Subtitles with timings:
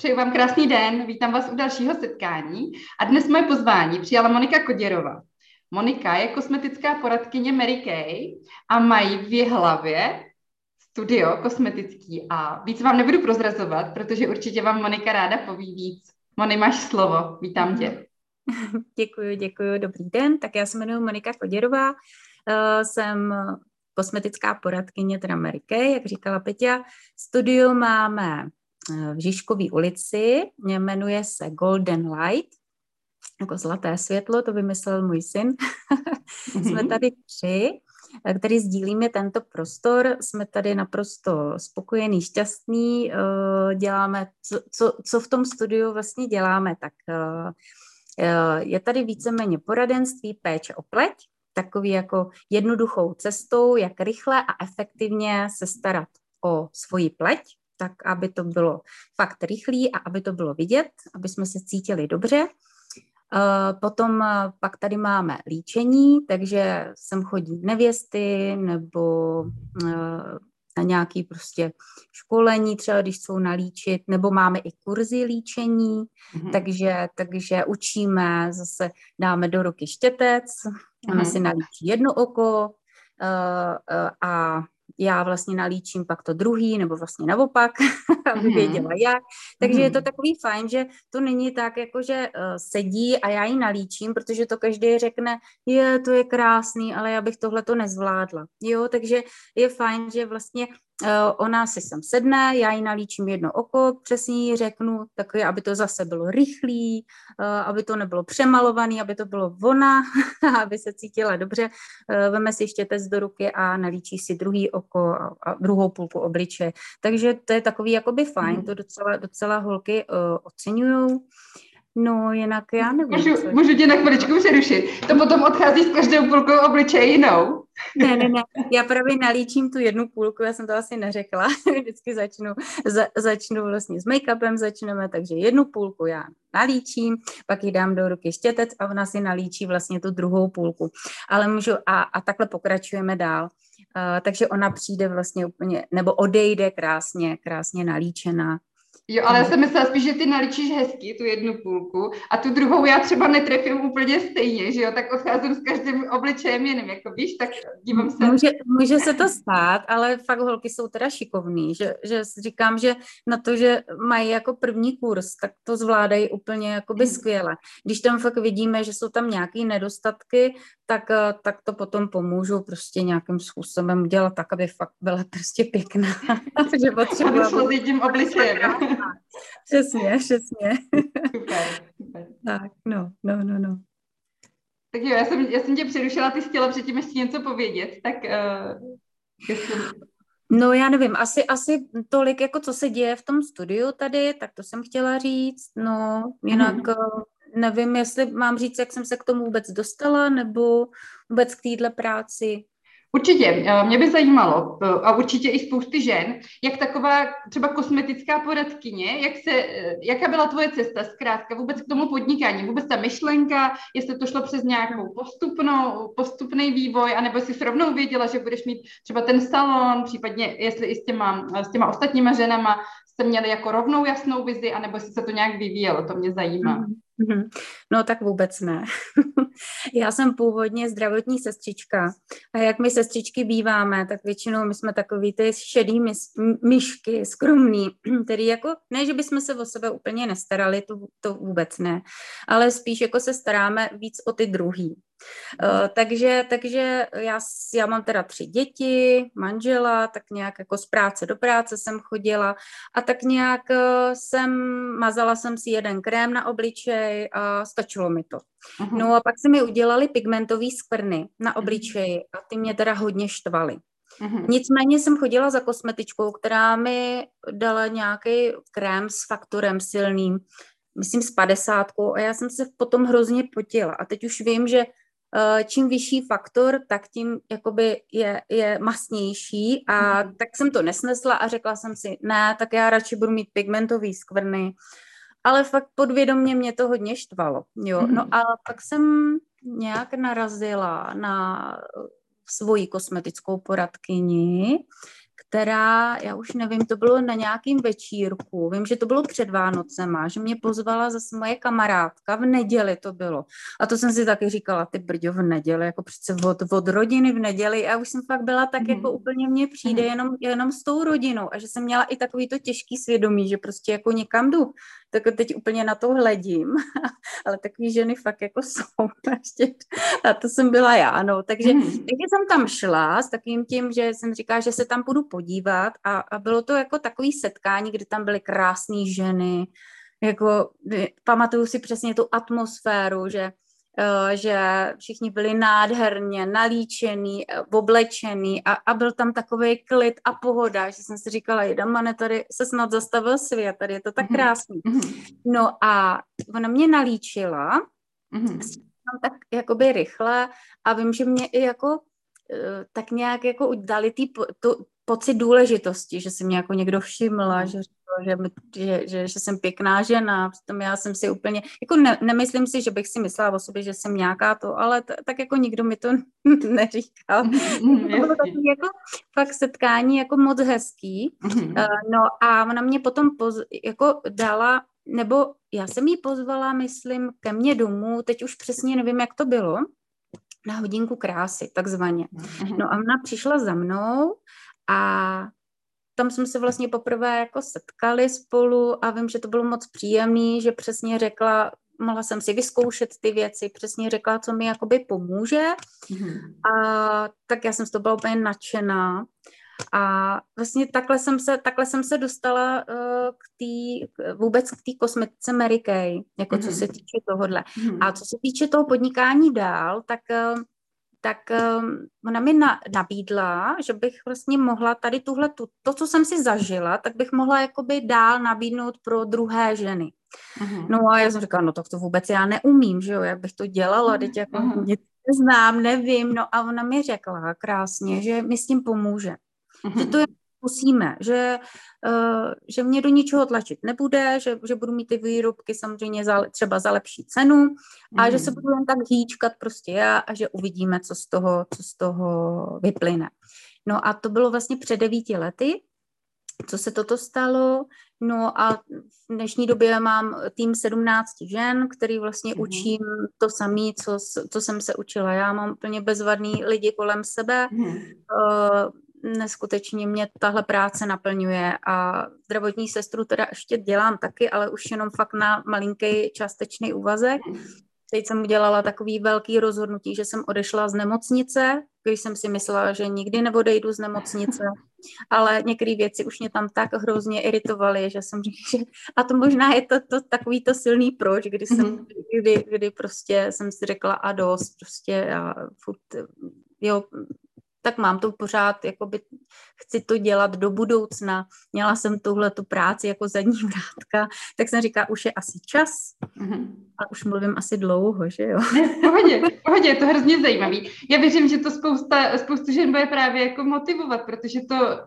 [0.00, 4.64] Přeju vám krásný den, vítám vás u dalšího setkání a dnes moje pozvání přijala Monika
[4.64, 5.22] Koděrova.
[5.70, 8.34] Monika je kosmetická poradkyně Mary Kay
[8.68, 10.24] a mají v hlavě
[10.90, 16.10] studio kosmetický a víc vám nebudu prozrazovat, protože určitě vám Monika ráda poví víc.
[16.36, 18.06] Moni, máš slovo, vítám tě.
[18.96, 20.38] Děkuji, děkuji, dobrý den.
[20.38, 21.92] Tak já se jmenuji Monika Koděrová,
[22.48, 23.34] eh, jsem
[23.94, 26.82] kosmetická poradkyně, teda Mary Kay, jak říkala Peťa.
[27.16, 28.50] Studio máme
[28.88, 30.42] v Žižkové ulici,
[30.78, 32.60] jmenuje se Golden Light,
[33.40, 35.48] jako zlaté světlo, to vymyslel můj syn.
[35.48, 36.62] Mm-hmm.
[36.68, 37.80] Jsme tady tři,
[38.24, 40.16] eh, který sdílíme tento prostor.
[40.20, 43.12] Jsme tady naprosto spokojení, šťastní.
[43.12, 46.92] Eh, děláme, co, co, co v tom studiu vlastně děláme, tak
[48.58, 51.14] je tady víceméně poradenství, péče o pleť,
[51.52, 56.08] takový jako jednoduchou cestou, jak rychle a efektivně se starat
[56.44, 57.42] o svoji pleť,
[57.80, 58.80] tak aby to bylo
[59.16, 62.48] fakt rychlý a aby to bylo vidět, aby jsme se cítili dobře.
[63.34, 69.44] Eh, potom eh, pak tady máme líčení, takže sem chodí nevěsty nebo
[69.86, 70.38] eh,
[70.76, 71.72] na nějaký prostě
[72.12, 76.50] školení, třeba když jsou nalíčit, nebo máme i kurzy líčení, mm-hmm.
[76.52, 81.12] takže, takže učíme, zase dáme do ruky štětec, mm-hmm.
[81.12, 84.62] ona si nalíčí jedno oko uh, uh, a
[84.98, 87.70] já vlastně nalíčím pak to druhý, nebo vlastně naopak,
[88.32, 88.54] aby mm-hmm.
[88.54, 89.22] věděla jak.
[89.58, 89.82] Takže mm-hmm.
[89.82, 90.04] je to mhm.
[90.04, 94.46] takový fajn, že to není tak, jako že uh, sedí a já ji nalíčím, protože
[94.46, 98.46] to každý řekne, je, to je krásný, ale já bych tohle to nezvládla.
[98.62, 99.22] Jo, takže
[99.54, 100.68] je fajn, že vlastně
[101.36, 105.74] ona si sem sedne, já jí nalíčím jedno oko, přesně jí řeknu, takové, aby to
[105.74, 107.06] zase bylo rychlý,
[107.40, 110.02] eh, aby to nebylo přemalovaný, aby to bylo ona,
[110.62, 111.68] aby se cítila dobře.
[112.10, 114.98] Eh, veme si ještě test do ruky a nalíčí si druhý oko
[115.46, 116.72] a druhou půlku obliče.
[117.00, 118.64] Takže to je takový jakoby fajn, hmm.
[118.64, 120.04] to docela, docela holky
[120.42, 121.20] oceňují.
[121.96, 123.18] No, jinak já nevím.
[123.18, 125.06] Můžu, můžu tě na chviličku přerušit.
[125.08, 127.62] To potom odchází s každou půlkou obličeje jinou.
[127.96, 128.42] Ne, ne, ne.
[128.72, 131.48] Já právě nalíčím tu jednu půlku, já jsem to asi neřekla.
[131.80, 132.54] Vždycky začnu,
[132.86, 136.24] za, začnu vlastně s make-upem, začneme, takže jednu půlku já
[136.54, 140.90] nalíčím, pak ji dám do ruky štětec a ona si nalíčí vlastně tu druhou půlku.
[141.28, 143.48] Ale můžu, a, a takhle pokračujeme dál.
[143.96, 148.58] Uh, takže ona přijde vlastně úplně, nebo odejde krásně, krásně nalíčená
[149.12, 152.50] Jo, ale já jsem myslela spíš, že ty naličíš hezky tu jednu půlku a tu
[152.54, 157.10] druhou já třeba netrefím úplně stejně, že jo, tak odcházím s každým obličejem jiným, jako
[157.12, 157.50] víš, tak
[157.82, 158.24] dívám se.
[158.24, 162.94] Může, může se to stát, ale fakt holky jsou teda šikovný, že, že říkám, že
[163.26, 167.14] na to, že mají jako první kurz, tak to zvládají úplně jakoby hmm.
[167.14, 167.56] skvěle.
[167.84, 170.54] Když tam fakt vidíme, že jsou tam nějaké nedostatky,
[170.86, 175.64] tak, eh, tak to potom pomůžu prostě nějakým způsobem udělat tak, aby fakt byla prostě
[175.64, 176.08] pěkná.
[176.84, 177.30] že potřeba...
[177.30, 178.58] Aby s tím obličejem.
[179.64, 180.78] přesně, přesně.
[181.36, 181.64] Super,
[181.96, 182.26] super.
[182.46, 183.78] Tak, no, no, no, no.
[184.92, 188.14] Tak jo, já jsem, já jsem tě přerušila, ty chtěla předtím ještě něco povědět, tak
[188.24, 188.98] uh,
[189.48, 189.74] jestli...
[190.52, 194.50] No já nevím, asi, asi tolik, jako co se děje v tom studiu tady, tak
[194.54, 197.22] to jsem chtěla říct, no jinak mm-hmm.
[197.56, 200.86] nevím, jestli mám říct, jak jsem se k tomu vůbec dostala, nebo
[201.30, 202.64] vůbec k téhle práci.
[203.12, 208.38] Určitě, eh, mě by zajímalo, eh, a určitě i spousty žen, jak taková třeba kosmetická
[208.38, 212.96] poradkyně, jak se, eh, jaká byla tvoje cesta zkrátka vůbec k tomu podnikání, vůbec ta
[212.96, 218.64] myšlenka, jestli to šlo přes nějakou postupnou, postupný vývoj, anebo si rovnou věděla, že budeš
[218.64, 223.48] mít třeba ten salon, případně jestli i s těma, s těma ostatníma ženama jste měli
[223.48, 226.78] jako rovnou jasnou vizi, anebo jestli se to nějak vyvíjelo, to mě zajímá.
[226.78, 226.94] Mm-hmm.
[227.28, 227.48] Mhm.
[227.92, 228.84] No tak vůbec ne.
[229.94, 232.12] Já jsem původně zdravotní sestřička
[232.52, 236.00] a jak my sestřičky býváme, tak většinou my jsme takový ty šedý
[236.64, 237.90] myšky, skromný,
[238.24, 242.02] který jako, ne, že bychom se o sebe úplně nestarali, to, to vůbec ne,
[242.48, 245.02] ale spíš jako se staráme víc o ty druhý.
[245.62, 247.38] Uh, takže, takže já,
[247.74, 252.56] já mám teda tři děti, manžela, tak nějak jako z práce do práce jsem chodila
[252.94, 253.76] a tak nějak uh,
[254.14, 254.50] jsem,
[254.98, 258.36] mazala jsem si jeden krém na obličej a stačilo mi to.
[258.36, 258.98] Uh-huh.
[258.98, 261.58] No a pak se mi udělali pigmentové skvrny na mhm.
[261.58, 263.76] obličeji a ty mě teda hodně štvaly.
[264.20, 264.46] Uh-huh.
[264.48, 270.38] Nicméně jsem chodila za kosmetičkou, která mi dala nějaký krém s faktorem silným,
[270.98, 273.92] myslím s padesátkou a já jsem se potom hrozně potila.
[273.92, 274.86] A teď už vím, že Eh,
[275.64, 280.34] čím vyšší faktor, tak tím jakoby je, je masnější a mm.
[280.34, 284.14] tak jsem to nesnesla a řekla jsem si, ne, tak já radši budu mít pigmentový
[284.14, 284.74] skvrny,
[285.44, 288.14] ale fakt podvědomě mě to hodně štvalo, jo, mm.
[288.14, 291.76] no a pak jsem nějak narazila na
[292.46, 294.84] svoji kosmetickou poradkyni,
[295.50, 300.28] která, já už nevím, to bylo na nějakým večírku, vím, že to bylo před Vánocema,
[300.28, 303.44] že mě pozvala zase moje kamarádka, v neděli to bylo.
[303.80, 307.32] A to jsem si taky říkala, ty brďo v neděli, jako přece od, od rodiny
[307.32, 308.90] v neděli a už jsem fakt byla tak, mm.
[308.90, 310.08] jako úplně mně přijde mm.
[310.08, 313.58] jenom, jenom s tou rodinou a že jsem měla i takový to těžký svědomí, že
[313.58, 314.72] prostě jako někam jdu
[315.10, 316.74] tak teď úplně na to hledím,
[317.46, 319.08] ale takové ženy fakt jako jsou.
[319.38, 319.74] Ještě.
[320.24, 321.42] A to jsem byla já, no.
[321.42, 321.82] Takže, mm.
[321.82, 325.92] takže jsem tam šla s takým tím, že jsem říkala, že se tam budu podívat
[326.04, 329.66] a, a bylo to jako takový setkání, kde tam byly krásné ženy,
[330.22, 330.70] jako
[331.24, 333.52] pamatuju si přesně tu atmosféru, že Eh,
[334.34, 334.58] že
[334.98, 341.02] všichni byli nádherně nalíčený, eh, oblečený a, a byl tam takový klid a pohoda, že
[341.02, 344.36] jsem si říkala, jedamane, tady se snad zastavil svět, tady je to tak mhm.
[344.36, 344.80] krásný.
[344.80, 345.36] Mm-hmm.
[345.46, 346.22] No a
[346.54, 347.80] ona mě nalíčila,
[348.34, 348.82] mm-hmm.
[349.22, 350.48] tak jakoby rychle
[350.84, 351.98] a vím, že mě i jako
[352.52, 357.64] eh, tak nějak jako dali tý, tu pocit důležitosti, že si mě jako někdo všimla,
[357.64, 357.80] že
[358.24, 358.36] že,
[358.76, 362.82] že, že, že jsem pěkná žena, přitom já jsem si úplně, jako ne, nemyslím si,
[362.82, 365.84] že bych si myslela o sobě, že jsem nějaká to, ale t, tak jako nikdo
[365.84, 366.08] mi to
[366.68, 367.44] neříkal.
[367.82, 368.88] Mm, to bylo takový jako
[369.34, 371.36] fakt setkání jako moc hezký.
[371.42, 371.74] Mm.
[372.10, 373.54] No a ona mě potom poz,
[373.84, 379.20] jako dala, nebo já jsem jí pozvala, myslím, ke mně domů, teď už přesně nevím,
[379.20, 379.76] jak to bylo,
[380.66, 382.28] na hodinku krásy, takzvaně.
[382.78, 384.34] No a ona přišla za mnou
[384.90, 385.48] a
[386.14, 390.60] tam jsme se vlastně poprvé jako setkali spolu a vím, že to bylo moc příjemný,
[390.60, 395.64] že přesně řekla, mohla jsem si vyzkoušet ty věci, přesně řekla, co mi jakoby pomůže.
[396.10, 396.54] Mm-hmm.
[396.74, 399.24] A tak já jsem z toho byla úplně nadšená.
[399.92, 404.00] A vlastně takhle jsem se, takhle jsem se dostala uh, k tý,
[404.36, 406.68] vůbec k té kosmetice Mary Kay, jako mm-hmm.
[406.68, 407.64] co se týče tohohle.
[407.78, 407.98] Mm-hmm.
[408.00, 410.62] A co se týče toho podnikání dál, tak uh,
[411.20, 416.06] tak um, ona mi na, nabídla, že bych vlastně mohla tady tuhle, tu, to, co
[416.06, 420.12] jsem si zažila, tak bych mohla jakoby dál nabídnout pro druhé ženy.
[420.60, 420.86] Uh-huh.
[420.88, 423.52] No a já jsem říkala, no tak to vůbec já neumím, že jo, jak bych
[423.52, 424.84] to dělala, teď jako uh-huh.
[424.84, 429.36] nic neznám, nevím, no a ona mi řekla krásně, že mi s tím pomůže.
[429.84, 429.98] Uh-huh.
[429.98, 430.26] Že to je
[430.60, 431.58] zkusíme, že,
[432.06, 436.44] uh, že mě do ničeho tlačit nebude, že, že budu mít ty výrobky samozřejmě za,
[436.50, 437.74] třeba za lepší cenu
[438.18, 438.30] a mm.
[438.30, 438.54] že se mhm.
[438.54, 442.80] budu jen tak hýčkat prostě já a že uvidíme, co z toho, co z toho
[442.82, 443.30] vyplyne.
[443.86, 445.82] No a to bylo vlastně před devíti lety,
[446.66, 447.84] co se toto stalo.
[448.20, 448.76] No a
[449.28, 452.60] v dnešní době mám tým 17 žen, který vlastně mm.
[452.60, 453.00] učím
[453.38, 454.18] to samé, co,
[454.50, 455.32] co jsem se učila.
[455.32, 457.68] Já mám úplně bezvadný lidi kolem sebe.
[457.72, 457.86] Mm.
[457.86, 458.90] Uh,
[459.22, 465.10] neskutečně mě tahle práce naplňuje a zdravotní sestru teda ještě dělám taky, ale už jenom
[465.10, 467.40] fakt na malinký částečný úvazek.
[468.10, 472.92] Teď jsem udělala takový velký rozhodnutí, že jsem odešla z nemocnice, když jsem si myslela,
[472.92, 474.64] že nikdy neodejdu z nemocnice,
[475.30, 478.84] ale některé věci už mě tam tak hrozně iritovaly, že jsem řekla, že
[479.16, 482.06] a to možná je to, to takový to silný proč, kdy jsem, mhm.
[482.40, 486.26] kdy, kdy prostě jsem si řekla a dost, prostě já furt,
[486.80, 487.04] jo,
[487.82, 489.20] tak mám to pořád, jakoby
[489.76, 491.46] chci to dělat do budoucna.
[491.72, 495.90] Měla jsem tuhle tu práci jako zadní vrátka, tak jsem říká, už je asi čas.
[496.40, 496.66] Mm-hmm.
[496.98, 498.58] A už mluvím asi dlouho, že jo?
[498.74, 500.90] Ne, pohodě, pohodě, je to hrozně zajímavý.
[501.10, 505.00] Já věřím, že to spousta, spoustu žen bude právě jako motivovat, protože to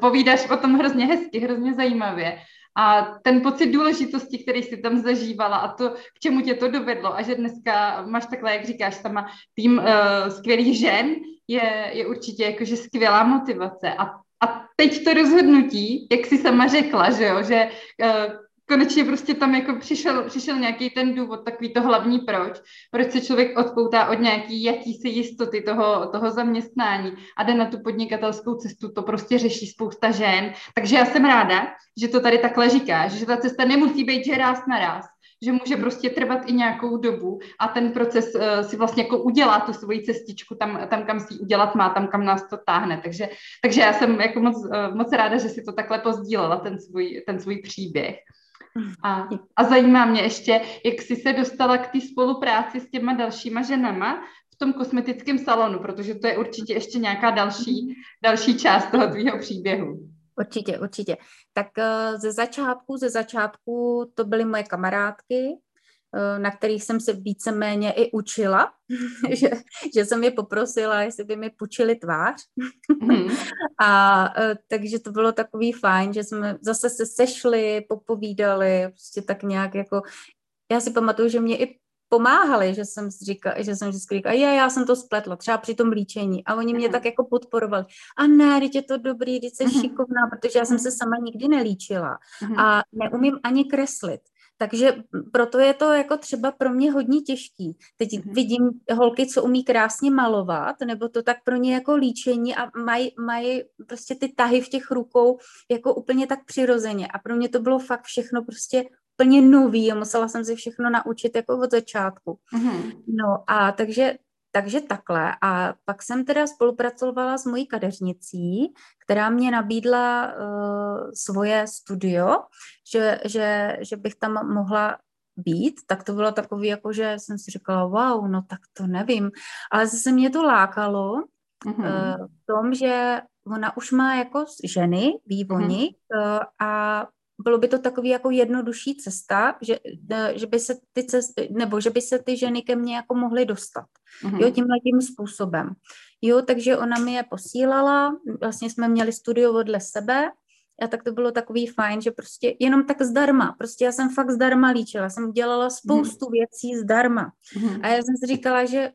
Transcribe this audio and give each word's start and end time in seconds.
povídáš 0.00 0.50
o 0.50 0.56
tom 0.56 0.74
hrozně 0.74 1.06
hezky, 1.06 1.38
hrozně 1.38 1.74
zajímavě. 1.74 2.38
A 2.76 3.02
ten 3.22 3.40
pocit 3.40 3.66
důležitosti, 3.66 4.38
který 4.38 4.62
jsi 4.62 4.76
tam 4.76 4.98
zažívala 4.98 5.56
a 5.56 5.72
to, 5.74 5.90
k 5.90 6.18
čemu 6.20 6.40
tě 6.40 6.54
to 6.54 6.70
dovedlo 6.70 7.16
a 7.16 7.22
že 7.22 7.34
dneska 7.34 8.02
máš 8.06 8.26
takhle, 8.26 8.52
jak 8.52 8.64
říkáš, 8.64 8.94
sama 8.94 9.30
tým 9.54 9.78
uh, 9.78 10.28
skvělých 10.28 10.78
žen, 10.78 11.14
je, 11.48 11.90
je 11.92 12.06
určitě 12.06 12.44
jakože 12.44 12.76
skvělá 12.76 13.24
motivace. 13.24 13.94
A, 13.94 14.04
a 14.46 14.66
teď 14.76 15.04
to 15.04 15.14
rozhodnutí, 15.14 16.08
jak 16.12 16.26
jsi 16.26 16.38
sama 16.38 16.66
řekla, 16.66 17.10
že 17.10 17.24
jo, 17.24 17.42
že 17.42 17.68
uh, 18.04 18.43
konečně 18.68 19.04
prostě 19.04 19.34
tam 19.34 19.54
jako 19.54 19.74
přišel, 19.74 20.22
přišel 20.22 20.58
nějaký 20.58 20.90
ten 20.90 21.14
důvod, 21.14 21.44
takový 21.44 21.72
to 21.72 21.82
hlavní 21.82 22.18
proč, 22.18 22.60
proč 22.90 23.10
se 23.10 23.20
člověk 23.20 23.58
odpoutá 23.58 24.08
od 24.08 24.20
nějaký 24.20 24.62
jakýsi 24.62 25.08
jistoty 25.08 25.60
toho, 25.60 26.06
toho 26.06 26.30
zaměstnání 26.30 27.12
a 27.36 27.42
jde 27.42 27.54
na 27.54 27.64
tu 27.64 27.78
podnikatelskou 27.82 28.54
cestu, 28.54 28.92
to 28.92 29.02
prostě 29.02 29.38
řeší 29.38 29.66
spousta 29.66 30.10
žen. 30.10 30.52
Takže 30.74 30.96
já 30.96 31.04
jsem 31.04 31.24
ráda, 31.24 31.66
že 32.00 32.08
to 32.08 32.20
tady 32.20 32.38
takhle 32.38 32.68
říkáš, 32.68 33.12
že 33.12 33.26
ta 33.26 33.36
cesta 33.36 33.64
nemusí 33.64 34.04
být 34.04 34.24
že 34.24 34.36
ráz 34.36 34.66
na 34.68 34.78
ráz, 34.78 35.04
že 35.44 35.52
může 35.52 35.76
prostě 35.76 36.10
trvat 36.10 36.40
i 36.46 36.52
nějakou 36.52 36.96
dobu 36.96 37.38
a 37.60 37.68
ten 37.68 37.92
proces 37.92 38.34
uh, 38.34 38.68
si 38.68 38.76
vlastně 38.76 39.02
jako 39.02 39.18
udělá 39.18 39.60
tu 39.60 39.72
svoji 39.72 40.02
cestičku 40.02 40.54
tam, 40.54 40.80
tam, 40.90 41.06
kam 41.06 41.20
si 41.20 41.34
udělat 41.34 41.74
má, 41.74 41.88
tam, 41.88 42.08
kam 42.08 42.24
nás 42.24 42.48
to 42.48 42.56
táhne. 42.66 43.00
Takže, 43.04 43.28
takže 43.62 43.80
já 43.80 43.92
jsem 43.92 44.20
jako 44.20 44.40
moc, 44.40 44.56
uh, 44.56 44.96
moc 44.96 45.12
ráda, 45.12 45.38
že 45.38 45.48
si 45.48 45.62
to 45.62 45.72
takhle 45.72 45.98
pozdílela, 45.98 46.56
ten 46.56 46.80
svůj, 46.80 47.22
ten 47.26 47.40
svůj 47.40 47.56
příběh. 47.62 48.16
A, 49.02 49.28
a 49.56 49.64
zajímá 49.64 50.04
mě 50.04 50.22
ještě, 50.22 50.60
jak 50.84 51.02
jsi 51.02 51.16
se 51.16 51.32
dostala 51.32 51.78
k 51.78 51.92
té 51.92 52.00
spolupráci 52.00 52.80
s 52.80 52.90
těma 52.90 53.14
dalšíma 53.14 53.62
ženama 53.62 54.22
v 54.54 54.56
tom 54.56 54.72
kosmetickém 54.72 55.38
salonu, 55.38 55.78
protože 55.78 56.14
to 56.14 56.26
je 56.26 56.38
určitě 56.38 56.72
ještě 56.72 56.98
nějaká 56.98 57.30
další, 57.30 57.94
další 58.22 58.58
část 58.58 58.90
toho 58.90 59.10
tvýho 59.10 59.38
příběhu. 59.38 60.08
Určitě, 60.36 60.78
určitě. 60.78 61.16
Tak 61.52 61.66
uh, 61.78 62.20
ze 62.20 62.32
začátku, 62.32 62.96
ze 62.96 63.10
začátku 63.10 64.04
to 64.14 64.24
byly 64.24 64.44
moje 64.44 64.62
kamarádky, 64.62 65.58
na 66.38 66.50
kterých 66.50 66.84
jsem 66.84 67.00
se 67.00 67.12
víceméně 67.12 67.92
i 67.92 68.12
učila, 68.12 68.72
že, 69.30 69.50
že 69.94 70.04
jsem 70.04 70.24
je 70.24 70.30
poprosila, 70.30 71.02
jestli 71.02 71.24
by 71.24 71.36
mi 71.36 71.50
půjčili 71.50 71.96
tvář. 71.96 72.42
mm. 73.02 73.28
A 73.80 74.24
uh, 74.38 74.54
takže 74.68 74.98
to 74.98 75.10
bylo 75.10 75.32
takový 75.32 75.72
fajn, 75.72 76.12
že 76.12 76.24
jsme 76.24 76.58
zase 76.60 76.90
se 76.90 77.06
sešli, 77.06 77.86
popovídali, 77.88 78.88
prostě 78.88 79.22
tak 79.22 79.42
nějak 79.42 79.74
jako, 79.74 80.02
já 80.72 80.80
si 80.80 80.90
pamatuju, 80.90 81.28
že 81.28 81.40
mě 81.40 81.58
i 81.58 81.78
pomáhali, 82.08 82.74
že 82.74 82.84
jsem 82.84 83.10
říkala, 83.10 83.62
že 83.62 83.76
jsem 83.76 83.88
vždycky 83.88 84.14
říkala, 84.14 84.34
já, 84.34 84.52
já 84.52 84.70
jsem 84.70 84.86
to 84.86 84.96
spletla, 84.96 85.36
třeba 85.36 85.58
při 85.58 85.74
tom 85.74 85.88
líčení. 85.88 86.44
A 86.44 86.54
oni 86.54 86.74
mě 86.74 86.86
mm. 86.88 86.92
tak 86.92 87.04
jako 87.04 87.24
podporovali. 87.24 87.84
A 88.16 88.26
ne, 88.26 88.60
teď 88.60 88.74
je 88.74 88.82
to 88.82 88.96
dobrý, 88.96 89.40
teď 89.40 89.54
jsi 89.54 89.64
mm. 89.64 89.70
šikovná, 89.70 90.22
protože 90.30 90.58
já 90.58 90.64
jsem 90.64 90.78
se 90.78 90.90
sama 90.90 91.16
nikdy 91.22 91.48
nelíčila. 91.48 92.18
Mm. 92.48 92.58
A 92.58 92.82
neumím 92.92 93.38
ani 93.42 93.64
kreslit. 93.64 94.20
Takže 94.58 95.02
proto 95.32 95.58
je 95.58 95.74
to 95.74 95.92
jako 95.92 96.16
třeba 96.16 96.52
pro 96.52 96.70
mě 96.70 96.92
hodně 96.92 97.20
těžký. 97.20 97.76
Teď 97.96 98.08
mm-hmm. 98.08 98.34
vidím 98.34 98.70
holky, 98.94 99.26
co 99.26 99.42
umí 99.42 99.64
krásně 99.64 100.10
malovat, 100.10 100.76
nebo 100.86 101.08
to 101.08 101.22
tak 101.22 101.36
pro 101.44 101.56
ně 101.56 101.74
jako 101.74 101.94
líčení 101.94 102.56
a 102.56 102.70
mají 102.78 103.14
maj 103.26 103.62
prostě 103.86 104.14
ty 104.14 104.28
tahy 104.28 104.60
v 104.60 104.68
těch 104.68 104.90
rukou 104.90 105.38
jako 105.70 105.94
úplně 105.94 106.26
tak 106.26 106.44
přirozeně. 106.44 107.06
A 107.06 107.18
pro 107.18 107.36
mě 107.36 107.48
to 107.48 107.60
bylo 107.60 107.78
fakt 107.78 108.04
všechno 108.04 108.44
prostě 108.44 108.84
úplně 109.18 109.42
nový 109.42 109.92
a 109.92 109.94
musela 109.94 110.28
jsem 110.28 110.44
si 110.44 110.54
všechno 110.54 110.90
naučit 110.90 111.36
jako 111.36 111.58
od 111.58 111.70
začátku. 111.70 112.38
Mm-hmm. 112.56 113.02
No 113.06 113.44
a 113.46 113.72
takže 113.72 114.14
takže 114.54 114.80
takhle. 114.80 115.36
A 115.42 115.74
pak 115.84 116.02
jsem 116.02 116.24
teda 116.24 116.46
spolupracovala 116.46 117.38
s 117.38 117.46
mojí 117.46 117.66
kadeřnicí, 117.66 118.74
která 119.04 119.30
mě 119.30 119.50
nabídla 119.50 120.32
uh, 120.32 121.10
svoje 121.14 121.66
studio, 121.66 122.36
že, 122.92 123.20
že, 123.24 123.76
že 123.80 123.96
bych 123.96 124.14
tam 124.14 124.54
mohla 124.54 124.98
být, 125.36 125.80
tak 125.86 126.04
to 126.04 126.12
bylo 126.12 126.32
takový, 126.32 126.68
jako 126.68 126.92
že 126.92 127.16
jsem 127.18 127.38
si 127.38 127.50
říkala, 127.50 127.84
wow, 127.84 128.28
no 128.28 128.42
tak 128.42 128.60
to 128.72 128.86
nevím. 128.86 129.30
Ale 129.72 129.86
zase 129.86 130.12
mě 130.12 130.30
to 130.30 130.42
lákalo 130.42 131.22
mm-hmm. 131.66 132.20
uh, 132.20 132.26
v 132.26 132.46
tom, 132.46 132.74
že 132.74 133.20
ona 133.46 133.76
už 133.76 133.92
má 133.92 134.14
jako 134.14 134.44
ženy, 134.64 135.12
vývoni 135.26 135.90
mm-hmm. 135.90 136.36
uh, 136.36 136.42
a 136.60 137.06
bylo 137.42 137.58
by 137.58 137.68
to 137.68 137.78
takový 137.78 138.08
jako 138.08 138.30
jednodušší 138.30 138.96
cesta, 138.96 139.58
že, 139.60 139.78
že 140.34 140.46
by 140.46 140.58
se 140.58 140.76
ty 140.92 141.04
cesty, 141.04 141.48
nebo 141.50 141.80
že 141.80 141.90
by 141.90 142.00
se 142.00 142.18
ty 142.18 142.36
ženy 142.36 142.62
ke 142.62 142.76
mně 142.76 142.94
jako 142.96 143.14
mohly 143.14 143.44
dostat. 143.44 143.86
Mm-hmm. 144.22 144.40
Jo, 144.40 144.50
tímhle 144.50 144.80
tím 144.80 145.02
způsobem. 145.02 145.74
Jo, 146.22 146.42
takže 146.42 146.76
ona 146.76 146.98
mi 146.98 147.12
je 147.12 147.22
posílala, 147.22 148.16
vlastně 148.40 148.70
jsme 148.70 148.88
měli 148.88 149.12
studio 149.12 149.52
vedle 149.52 149.80
sebe, 149.80 150.30
a 150.82 150.86
tak 150.86 151.02
to 151.02 151.12
bylo 151.12 151.32
takový 151.32 151.66
fajn, 151.66 152.00
že 152.00 152.10
prostě 152.10 152.56
jenom 152.58 152.86
tak 152.86 153.02
zdarma, 153.02 153.54
prostě 153.58 153.84
já 153.84 153.92
jsem 153.92 154.10
fakt 154.10 154.30
zdarma 154.30 154.70
líčila, 154.70 155.10
jsem 155.10 155.32
dělala 155.32 155.70
spoustu 155.70 156.26
mm. 156.26 156.32
věcí 156.32 156.76
zdarma. 156.76 157.32
Mm. 157.56 157.80
A 157.82 157.88
já 157.88 157.96
jsem 157.96 158.16
si 158.16 158.26
říkala, 158.26 158.64
že, 158.64 158.92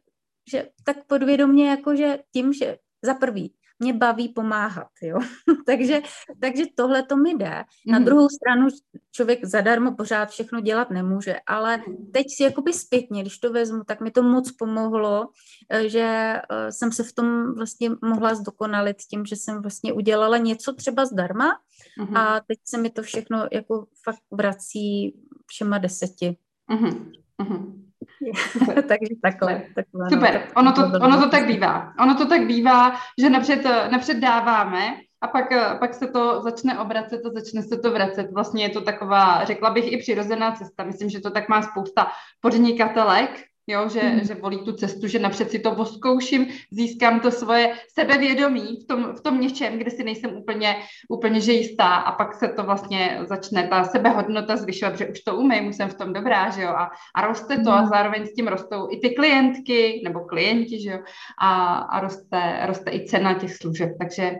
že 0.51 0.69
tak 0.83 0.97
podvědomě 1.07 1.69
jako, 1.69 1.95
že 1.95 2.19
tím, 2.33 2.53
že 2.53 2.77
za 3.01 3.13
prvý, 3.13 3.53
mě 3.79 3.93
baví 3.93 4.29
pomáhat, 4.29 4.87
jo. 5.01 5.19
takže, 5.65 6.01
takže 6.41 6.63
tohle 6.75 7.03
to 7.03 7.17
mi 7.17 7.33
jde. 7.33 7.63
Na 7.87 7.99
mm. 7.99 8.05
druhou 8.05 8.29
stranu 8.29 8.67
člověk 9.11 9.45
zadarmo 9.45 9.95
pořád 9.95 10.29
všechno 10.29 10.61
dělat 10.61 10.89
nemůže, 10.89 11.35
ale 11.47 11.77
mhm. 11.77 12.11
teď 12.13 12.25
si 12.29 12.43
jakoby 12.43 12.73
zpětně, 12.73 13.21
když 13.21 13.37
to 13.37 13.51
vezmu, 13.51 13.83
tak 13.83 14.01
mi 14.01 14.11
to 14.11 14.23
moc 14.23 14.51
pomohlo, 14.51 15.29
eh, 15.69 15.89
že 15.89 16.35
eh, 16.49 16.71
jsem 16.71 16.91
se 16.91 17.03
v 17.03 17.13
tom 17.13 17.55
vlastně 17.55 17.89
mohla 18.01 18.35
zdokonalit 18.35 18.97
tím, 18.97 19.25
že 19.25 19.35
jsem 19.35 19.61
vlastně 19.61 19.93
udělala 19.93 20.37
něco 20.37 20.73
třeba 20.73 21.05
zdarma 21.05 21.59
mm. 21.97 22.17
a 22.17 22.39
teď 22.47 22.59
se 22.65 22.77
mi 22.77 22.89
to 22.89 23.01
všechno 23.01 23.47
jako 23.51 23.85
fakt 24.03 24.23
vrací 24.31 25.15
všema 25.47 25.77
deseti. 25.77 26.37
Mm. 26.69 27.11
Mm. 27.49 27.88
Takže 28.87 29.15
takhle. 29.21 29.61
takhle 29.75 30.03
no. 30.03 30.09
Super, 30.09 30.43
no. 30.47 30.53
ono, 30.55 30.71
to, 30.71 30.81
ono 30.81 31.21
to 31.21 31.29
tak 31.29 31.47
bývá. 31.47 31.93
Ono 31.99 32.15
to 32.15 32.25
tak 32.25 32.47
bývá, 32.47 32.95
že 33.19 33.29
napřed, 33.29 33.63
napřed 33.91 34.17
dáváme 34.17 34.95
a 35.21 35.27
pak, 35.27 35.45
pak 35.79 35.93
se 35.93 36.07
to 36.07 36.41
začne 36.41 36.79
obracet 36.79 37.21
a 37.25 37.29
začne 37.29 37.61
se 37.61 37.77
to 37.77 37.91
vracet. 37.91 38.31
Vlastně 38.33 38.63
je 38.63 38.69
to 38.69 38.81
taková, 38.81 39.45
řekla 39.45 39.69
bych, 39.69 39.91
i 39.91 39.97
přirozená 39.97 40.51
cesta. 40.51 40.83
Myslím, 40.83 41.09
že 41.09 41.19
to 41.19 41.31
tak 41.31 41.49
má 41.49 41.61
spousta 41.61 42.07
podnikatelek, 42.41 43.43
jo, 43.69 43.89
že, 43.89 44.01
mm. 44.01 44.23
že 44.23 44.33
volí 44.35 44.57
tu 44.65 44.73
cestu, 44.73 45.07
že 45.07 45.19
napřed 45.19 45.51
si 45.51 45.59
to 45.59 45.75
voskouším, 45.75 46.47
získám 46.71 47.19
to 47.19 47.31
svoje 47.31 47.73
sebevědomí 47.93 48.79
v 48.83 48.87
tom, 48.87 49.13
v 49.15 49.21
tom 49.21 49.41
něčem, 49.41 49.77
kde 49.77 49.91
si 49.91 50.03
nejsem 50.03 50.37
úplně, 50.37 50.75
úplně 51.09 51.41
že 51.41 51.53
jistá 51.53 51.95
a 51.95 52.11
pak 52.11 52.35
se 52.35 52.47
to 52.47 52.63
vlastně 52.63 53.19
začne 53.23 53.67
ta 53.67 53.83
sebehodnota 53.83 54.57
zvyšovat, 54.57 54.97
že 54.97 55.07
už 55.07 55.19
to 55.19 55.35
umím, 55.35 55.67
už 55.67 55.75
jsem 55.75 55.89
v 55.89 55.97
tom 55.97 56.13
dobrá, 56.13 56.49
že 56.49 56.61
jo, 56.61 56.69
a, 56.69 56.89
a 57.15 57.27
roste 57.27 57.55
to 57.55 57.69
mm. 57.69 57.77
a 57.77 57.85
zároveň 57.85 58.25
s 58.25 58.33
tím 58.33 58.47
rostou 58.47 58.87
i 58.91 58.97
ty 58.97 59.09
klientky 59.09 60.01
nebo 60.03 60.19
klienti, 60.19 60.81
že 60.81 60.89
jo, 60.89 60.99
a, 61.41 61.73
a 61.73 61.99
roste, 61.99 62.59
roste 62.65 62.91
i 62.91 63.05
cena 63.05 63.33
těch 63.33 63.55
služeb, 63.55 63.89
takže 63.99 64.31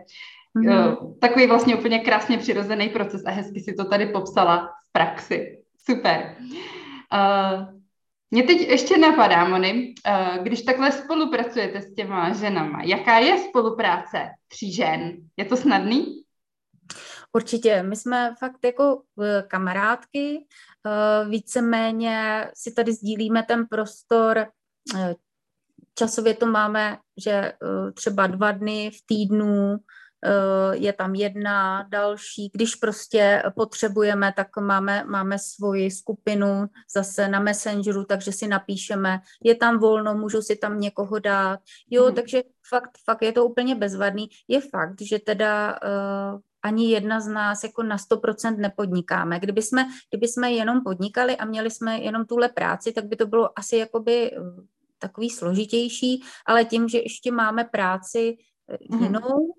Mm. 0.54 0.96
Takový 1.20 1.46
vlastně 1.46 1.76
úplně 1.76 1.98
krásně 1.98 2.38
přirozený 2.38 2.88
proces 2.88 3.22
a 3.26 3.30
hezky 3.30 3.60
si 3.60 3.72
to 3.72 3.84
tady 3.84 4.06
popsala 4.06 4.66
v 4.66 4.92
praxi. 4.92 5.58
Super. 5.86 6.34
Uh, 7.12 7.79
mě 8.30 8.42
teď 8.42 8.60
ještě 8.60 8.98
napadá, 8.98 9.44
Moni, 9.44 9.94
eh, 10.06 10.38
když 10.42 10.62
takhle 10.62 10.92
spolupracujete 10.92 11.82
s 11.82 11.94
těma 11.94 12.32
ženama, 12.32 12.82
jaká 12.82 13.18
je 13.18 13.38
spolupráce 13.38 14.28
tří 14.48 14.72
žen? 14.72 15.12
Je 15.36 15.44
to 15.44 15.56
snadný? 15.56 16.22
Určitě, 17.32 17.82
my 17.82 17.96
jsme 17.96 18.34
fakt 18.38 18.64
jako 18.64 19.02
eh, 19.22 19.42
kamarádky, 19.48 20.46
eh, 20.86 21.28
víceméně 21.28 22.46
si 22.54 22.72
tady 22.72 22.92
sdílíme 22.92 23.42
ten 23.42 23.66
prostor, 23.66 24.46
časově 25.94 26.34
to 26.34 26.46
máme, 26.46 26.98
že 27.24 27.52
třeba 27.94 28.26
dva 28.26 28.52
dny 28.52 28.90
v 28.90 29.06
týdnu 29.06 29.76
je 30.72 30.92
tam 30.92 31.14
jedna, 31.14 31.82
další. 31.88 32.50
Když 32.54 32.74
prostě 32.74 33.42
potřebujeme, 33.56 34.32
tak 34.36 34.56
máme, 34.56 35.04
máme 35.04 35.38
svoji 35.38 35.90
skupinu 35.90 36.66
zase 36.94 37.28
na 37.28 37.40
Messengeru, 37.40 38.04
takže 38.04 38.32
si 38.32 38.48
napíšeme, 38.48 39.20
je 39.44 39.54
tam 39.54 39.78
volno, 39.78 40.14
můžu 40.14 40.42
si 40.42 40.56
tam 40.56 40.80
někoho 40.80 41.18
dát. 41.18 41.60
Jo, 41.90 42.04
hmm. 42.04 42.14
takže 42.14 42.42
fakt, 42.68 42.90
fakt 43.04 43.22
je 43.22 43.32
to 43.32 43.44
úplně 43.44 43.74
bezvadný. 43.74 44.28
Je 44.48 44.60
fakt, 44.60 45.02
že 45.02 45.18
teda 45.18 45.78
uh, 45.84 46.40
ani 46.62 46.90
jedna 46.90 47.20
z 47.20 47.28
nás 47.28 47.64
jako 47.64 47.82
na 47.82 47.96
100% 47.96 48.56
nepodnikáme. 48.56 49.40
Kdyby 49.40 49.62
jsme, 49.62 49.88
kdyby 50.10 50.28
jsme 50.28 50.52
jenom 50.52 50.84
podnikali 50.84 51.36
a 51.36 51.44
měli 51.44 51.70
jsme 51.70 51.98
jenom 51.98 52.26
tuhle 52.26 52.48
práci, 52.48 52.92
tak 52.92 53.04
by 53.04 53.16
to 53.16 53.26
bylo 53.26 53.58
asi 53.58 53.76
jakoby 53.76 54.32
eh, 54.32 54.40
takový 54.98 55.30
složitější, 55.30 56.22
ale 56.46 56.64
tím, 56.64 56.88
že 56.88 56.98
ještě 56.98 57.32
máme 57.32 57.64
práci 57.64 58.36
mhm. 58.88 59.04
jinou, 59.04 59.54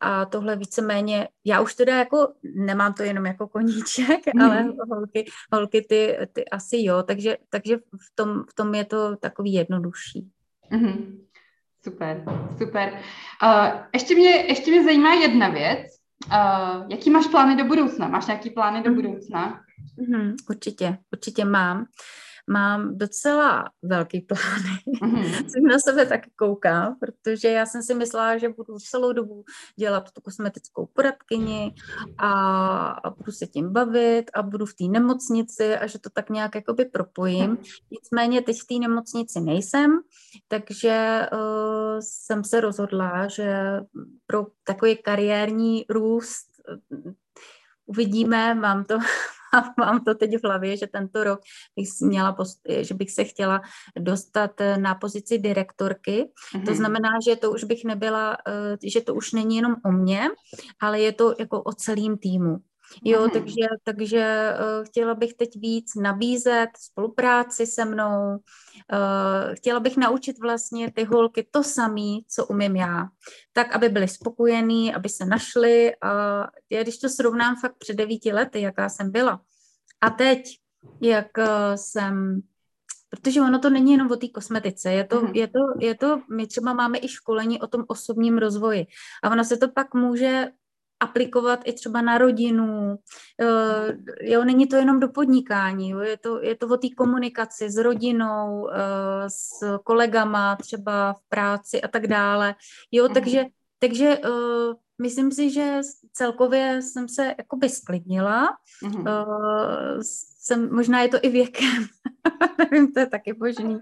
a 0.00 0.24
tohle 0.24 0.56
víceméně, 0.56 1.28
já 1.44 1.60
už 1.60 1.74
teda 1.74 1.98
jako 1.98 2.32
nemám 2.54 2.94
to 2.94 3.02
jenom 3.02 3.26
jako 3.26 3.48
koníček, 3.48 4.34
mm. 4.34 4.42
ale 4.42 4.62
holky, 4.90 5.24
holky 5.52 5.86
ty, 5.88 6.18
ty 6.32 6.48
asi 6.48 6.76
jo, 6.80 7.02
takže, 7.02 7.36
takže 7.50 7.76
v, 7.76 8.14
tom, 8.14 8.44
v 8.50 8.54
tom 8.54 8.74
je 8.74 8.84
to 8.84 9.16
takový 9.16 9.52
jednodušší. 9.52 10.28
Mm. 10.70 11.24
Super, 11.84 12.24
super. 12.58 13.00
Uh, 13.42 13.80
ještě, 13.94 14.14
mě, 14.14 14.30
ještě 14.30 14.70
mě 14.70 14.84
zajímá 14.84 15.14
jedna 15.14 15.48
věc. 15.48 15.86
Uh, 16.26 16.86
jaký 16.88 17.10
máš 17.10 17.26
plány 17.26 17.56
do 17.56 17.64
budoucna? 17.64 18.08
Máš 18.08 18.26
nějaký 18.26 18.50
plány 18.50 18.82
do 18.82 18.90
mhm. 18.90 19.02
budoucna? 19.02 19.60
Mm, 20.08 20.34
určitě, 20.50 20.98
určitě 21.12 21.44
mám. 21.44 21.86
Mám 22.50 22.98
docela 22.98 23.64
velký 23.82 24.20
plány. 24.20 24.78
Mm-hmm. 25.02 25.46
Jsem 25.48 25.64
na 25.64 25.78
sebe 25.78 26.06
taky 26.06 26.30
koukám, 26.36 26.96
protože 27.00 27.48
já 27.48 27.66
jsem 27.66 27.82
si 27.82 27.94
myslela, 27.94 28.38
že 28.38 28.48
budu 28.48 28.78
celou 28.78 29.12
dobu 29.12 29.44
dělat 29.78 30.10
tu 30.12 30.20
kosmetickou 30.20 30.86
poradkyni 30.86 31.74
a, 32.18 32.30
a 32.88 33.10
budu 33.10 33.32
se 33.32 33.46
tím 33.46 33.72
bavit 33.72 34.30
a 34.34 34.42
budu 34.42 34.66
v 34.66 34.74
té 34.74 34.84
nemocnici 34.84 35.76
a 35.76 35.86
že 35.86 35.98
to 35.98 36.10
tak 36.10 36.30
nějak 36.30 36.54
jakoby 36.54 36.84
propojím. 36.84 37.58
Nicméně 37.90 38.42
teď 38.42 38.60
v 38.60 38.66
té 38.66 38.74
nemocnici 38.74 39.40
nejsem, 39.40 40.00
takže 40.48 41.26
uh, 41.32 42.00
jsem 42.00 42.44
se 42.44 42.60
rozhodla, 42.60 43.28
že 43.28 43.80
pro 44.26 44.46
takový 44.64 44.96
kariérní 44.96 45.84
růst 45.90 46.46
uh, 46.90 47.12
uvidíme, 47.86 48.54
mám 48.54 48.84
to, 48.84 48.98
mám 49.78 50.04
to 50.04 50.14
teď 50.14 50.36
v 50.36 50.44
hlavě, 50.44 50.76
že 50.76 50.86
tento 50.86 51.24
rok 51.24 51.40
bych 51.76 51.88
měla, 52.00 52.32
post, 52.32 52.60
že 52.80 52.94
bych 52.94 53.10
se 53.10 53.24
chtěla 53.24 53.60
dostat 53.98 54.50
na 54.76 54.94
pozici 54.94 55.38
direktorky. 55.38 56.24
Mm-hmm. 56.24 56.64
To 56.64 56.70
mhm. 56.70 56.74
znamená, 56.74 57.10
že 57.26 57.36
to 57.36 57.52
už 57.52 57.64
bych 57.64 57.84
nebyla, 57.84 58.36
eh, 58.48 58.90
že 58.90 59.00
to 59.00 59.14
už 59.14 59.32
není 59.32 59.56
jenom 59.56 59.76
o 59.84 59.92
mně, 59.92 60.28
ale 60.80 61.00
je 61.00 61.12
to 61.12 61.34
jako 61.38 61.62
o 61.62 61.72
celým 61.72 62.18
týmu. 62.18 62.58
Jo, 63.04 63.24
mm. 63.24 63.30
takže, 63.30 63.66
takže 63.84 64.52
uh, 64.52 64.84
chtěla 64.84 65.14
bych 65.14 65.34
teď 65.34 65.48
víc 65.56 65.94
nabízet 65.94 66.68
spolupráci 66.78 67.66
se 67.66 67.84
mnou. 67.84 68.30
Uh, 68.30 69.54
chtěla 69.54 69.80
bych 69.80 69.96
naučit 69.96 70.38
vlastně 70.38 70.92
ty 70.92 71.04
holky 71.04 71.48
to 71.50 71.62
samé, 71.62 72.18
co 72.28 72.46
umím 72.46 72.76
já. 72.76 73.08
Tak, 73.52 73.76
aby 73.76 73.88
byly 73.88 74.08
spokojení, 74.08 74.94
aby 74.94 75.08
se 75.08 75.24
našly. 75.24 75.96
A 76.02 76.44
já 76.70 76.82
když 76.82 76.98
to 76.98 77.08
srovnám 77.08 77.56
fakt 77.60 77.74
před 77.78 77.96
devíti 77.96 78.32
lety, 78.32 78.60
jaká 78.60 78.88
jsem 78.88 79.10
byla, 79.10 79.40
a 80.00 80.10
teď, 80.10 80.58
jak 81.00 81.26
uh, 81.38 81.44
jsem 81.74 82.42
protože 83.10 83.40
ono 83.40 83.58
to 83.58 83.70
není 83.70 83.92
jenom 83.92 84.10
o 84.10 84.16
té 84.16 84.28
kosmetice, 84.28 84.92
je 84.92 85.04
to, 85.04 85.20
mm. 85.20 85.34
je, 85.34 85.48
to, 85.48 85.60
je 85.80 85.94
to, 85.94 86.22
my 86.36 86.46
třeba 86.46 86.72
máme 86.72 86.98
i 86.98 87.08
školení 87.08 87.60
o 87.60 87.66
tom 87.66 87.84
osobním 87.88 88.38
rozvoji 88.38 88.86
a 89.22 89.30
ono 89.30 89.44
se 89.44 89.56
to 89.56 89.68
pak 89.68 89.94
může 89.94 90.48
aplikovat 91.04 91.60
i 91.64 91.72
třeba 91.72 92.02
na 92.02 92.18
rodinu. 92.18 92.98
Uh, 93.42 93.96
jo, 94.20 94.44
není 94.44 94.66
to 94.66 94.76
jenom 94.76 95.00
do 95.00 95.08
podnikání, 95.08 95.90
jo, 95.90 96.00
je, 96.00 96.16
to, 96.16 96.42
je 96.42 96.54
to 96.56 96.66
o 96.66 96.76
té 96.76 96.88
komunikaci 96.96 97.70
s 97.70 97.76
rodinou, 97.76 98.62
uh, 98.62 98.70
s 99.28 99.78
kolegama 99.84 100.56
třeba 100.56 101.12
v 101.12 101.20
práci 101.28 101.82
a 101.82 101.88
tak 101.88 102.06
dále. 102.06 102.54
Jo, 102.92 103.08
mm. 103.08 103.14
takže, 103.14 103.44
takže 103.78 104.18
uh, 104.18 104.74
myslím 105.02 105.32
si, 105.32 105.50
že 105.50 105.80
celkově 106.12 106.82
jsem 106.82 107.08
se 107.08 107.34
jakoby 107.38 107.68
sklidnila. 107.68 108.48
Uh, 108.82 110.00
jsem, 110.44 110.74
možná 110.74 111.00
je 111.02 111.08
to 111.08 111.18
i 111.22 111.28
věkem, 111.28 111.86
nevím, 112.58 112.92
to 112.92 113.00
je 113.00 113.06
taky 113.06 113.32
možný. 113.32 113.80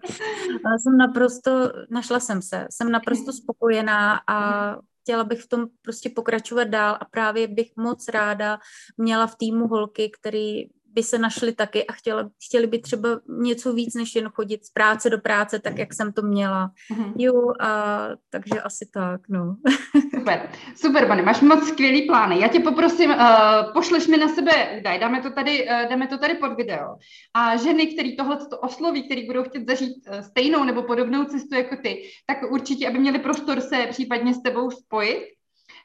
Ale 0.64 0.79
jsem 0.83 0.97
naprosto, 0.97 1.73
našla 1.91 2.21
jsem 2.21 2.43
se, 2.43 2.67
jsem 2.71 2.91
naprosto 2.91 3.33
spokojená 3.33 4.21
a 4.26 4.76
chtěla 5.02 5.25
bych 5.25 5.42
v 5.42 5.49
tom 5.49 5.66
prostě 5.82 6.11
pokračovat 6.11 6.64
dál 6.64 6.99
a 7.00 7.04
právě 7.04 7.47
bych 7.47 7.73
moc 7.76 8.09
ráda 8.09 8.59
měla 8.97 9.26
v 9.26 9.37
týmu 9.37 9.66
holky, 9.68 10.11
který 10.21 10.64
by 10.93 11.03
se 11.03 11.19
našli 11.19 11.53
taky 11.53 11.87
a 11.87 11.93
chtěli, 11.93 12.25
chtěli 12.47 12.67
by 12.67 12.79
třeba 12.79 13.09
něco 13.29 13.73
víc, 13.73 13.95
než 13.95 14.15
jen 14.15 14.29
chodit 14.29 14.67
z 14.67 14.71
práce 14.71 15.11
do 15.11 15.19
práce, 15.19 15.59
tak 15.59 15.79
jak 15.79 15.95
jsem 15.95 16.13
to 16.13 16.23
měla. 16.23 16.71
Mm-hmm. 16.93 17.13
Jo, 17.19 17.53
a 17.61 18.09
takže 18.31 18.61
asi 18.65 18.89
tak, 18.95 19.21
no. 19.29 19.57
Super, 20.15 20.51
super, 20.77 21.09
Bany, 21.09 21.23
máš 21.23 21.41
moc 21.41 21.69
skvělý 21.69 22.07
plány. 22.07 22.41
Já 22.41 22.49
tě 22.49 22.61
poprosím, 22.61 23.11
uh, 23.11 23.73
pošleš 23.73 24.07
mi 24.07 24.17
na 24.17 24.29
sebe 24.29 24.79
údaj, 24.81 24.99
dáme 24.99 25.23
to 25.23 25.31
tady, 25.31 25.69
uh, 25.69 25.89
dáme 25.91 26.07
to 26.07 26.19
tady 26.19 26.35
pod 26.35 26.57
video. 26.57 26.97
A 27.35 27.57
ženy, 27.57 27.87
které 27.87 28.13
tohle 28.19 28.37
to 28.37 28.59
osloví, 28.59 29.07
které 29.07 29.27
budou 29.27 29.43
chtět 29.43 29.67
zažít 29.67 29.97
uh, 30.09 30.21
stejnou 30.21 30.65
nebo 30.65 30.83
podobnou 30.83 31.25
cestu 31.25 31.55
jako 31.55 31.77
ty, 31.77 32.03
tak 32.27 32.39
určitě, 32.51 32.89
aby 32.89 32.99
měli 32.99 33.19
prostor 33.19 33.61
se 33.61 33.87
případně 33.91 34.35
s 34.35 34.43
tebou 34.43 34.71
spojit, 34.71 35.25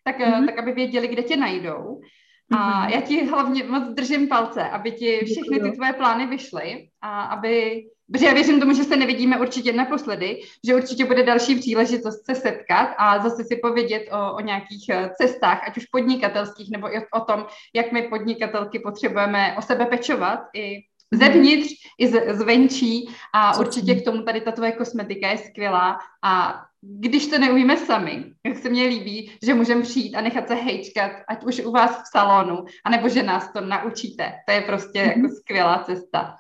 tak, 0.04 0.20
mm-hmm. 0.20 0.46
tak 0.46 0.60
aby 0.60 0.72
věděli, 0.72 1.08
kde 1.08 1.24
tě 1.24 1.38
najdou. 1.38 2.02
A 2.52 2.82
mhm. 2.82 2.90
já 2.90 3.02
ti 3.02 3.26
hlavně 3.26 3.64
moc 3.64 3.84
držím 3.94 4.28
palce, 4.28 4.70
aby 4.70 4.92
ti 4.92 5.22
všechny 5.26 5.60
ty 5.60 5.72
tvoje 5.72 5.94
plány 5.94 6.28
vyšly 6.28 6.90
a 7.02 7.22
aby, 7.24 7.84
protože 8.12 8.26
já 8.26 8.34
věřím 8.34 8.60
tomu, 8.60 8.74
že 8.74 8.84
se 8.84 8.96
nevidíme 8.96 9.40
určitě 9.40 9.74
naposledy, 9.74 10.40
že 10.66 10.76
určitě 10.76 11.06
bude 11.06 11.24
další 11.24 11.56
příležitost 11.56 12.26
se 12.26 12.36
setkat 12.36 12.90
a 12.98 13.20
zase 13.20 13.44
si 13.44 13.56
povědět 13.56 14.04
o, 14.12 14.36
o 14.36 14.40
nějakých 14.40 14.90
eh, 14.90 15.10
cestách, 15.22 15.68
ať 15.68 15.78
už 15.78 15.86
podnikatelských, 15.86 16.72
nebo 16.72 16.96
i 16.96 17.00
o 17.14 17.20
tom, 17.20 17.46
jak 17.76 17.92
my 17.92 18.02
podnikatelky 18.02 18.80
potřebujeme 18.80 19.56
o 19.58 19.62
sebe 19.62 19.86
pečovat 19.86 20.40
i. 20.54 20.78
zevnitř 21.14 21.70
i 22.00 22.08
z, 22.08 22.34
zvenčí 22.34 23.10
a 23.34 23.60
určitě 23.60 23.96
k 23.96 24.06
tomu 24.06 24.22
tady 24.22 24.42
ta 24.42 24.52
tvoje 24.52 24.72
kosmetika 24.72 25.32
je 25.32 25.38
skvělá 25.38 26.00
a 26.24 26.64
když 26.82 27.28
to 27.28 27.40
neumíme 27.40 27.78
sami, 27.78 28.26
jak 28.46 28.58
se 28.58 28.70
mně 28.70 28.84
líbí, 28.84 29.32
že 29.44 29.54
můžeme 29.54 29.82
přijít 29.82 30.16
a 30.16 30.22
nechat 30.22 30.48
se 30.48 30.54
hejčkat, 30.54 31.12
ať 31.30 31.44
už 31.44 31.60
u 31.60 31.72
vás 31.72 31.92
v 31.92 32.12
salonu, 32.12 32.66
anebo 32.86 33.10
že 33.10 33.24
nás 33.24 33.52
to 33.54 33.62
naučíte. 33.62 34.34
To 34.48 34.54
je 34.54 34.62
prostě 34.62 35.00
jako 35.00 35.30
skvělá 35.30 35.84
cesta. 35.84 36.36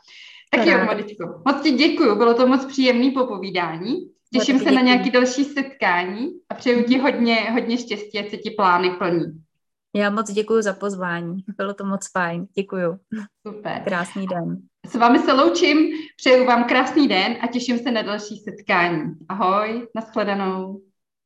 Tak 0.52 0.66
jo, 0.66 0.86
Modičko, 0.86 1.42
moc 1.48 1.64
ti 1.64 1.72
děkuju, 1.72 2.16
bylo 2.16 2.34
to 2.34 2.48
moc 2.48 2.66
příjemné 2.66 3.12
popovídání. 3.12 3.96
Těším 4.34 4.60
se 4.60 4.72
na 4.72 4.82
nějaké 4.82 5.10
další 5.10 5.44
setkání 5.44 6.28
a 6.50 6.54
přeju 6.54 6.84
ti 6.84 7.00
hodně, 7.00 7.36
hodně 7.36 7.78
štěstí, 7.78 8.20
ať 8.20 8.30
se 8.30 8.38
ti 8.38 8.52
plány 8.52 8.90
plní. 8.90 9.26
Já 9.98 10.10
moc 10.10 10.32
děkuji 10.32 10.62
za 10.62 10.74
pozvání, 10.74 11.44
bylo 11.58 11.74
to 11.74 11.86
moc 11.86 12.12
fajn, 12.12 12.48
děkuji. 12.56 13.00
Super. 13.48 13.82
Krásný 13.86 14.28
den. 14.28 14.58
S 14.86 14.96
vámi 14.96 15.20
se 15.20 15.34
loučím, 15.34 15.78
přeju 16.18 16.46
vám 16.46 16.64
krásný 16.64 17.08
den 17.08 17.38
a 17.42 17.48
těším 17.48 17.80
se 17.80 17.92
na 17.92 18.02
další 18.02 18.38
setkání. 18.38 19.14
Ahoj, 19.30 19.88
nashledanou. 19.96 20.82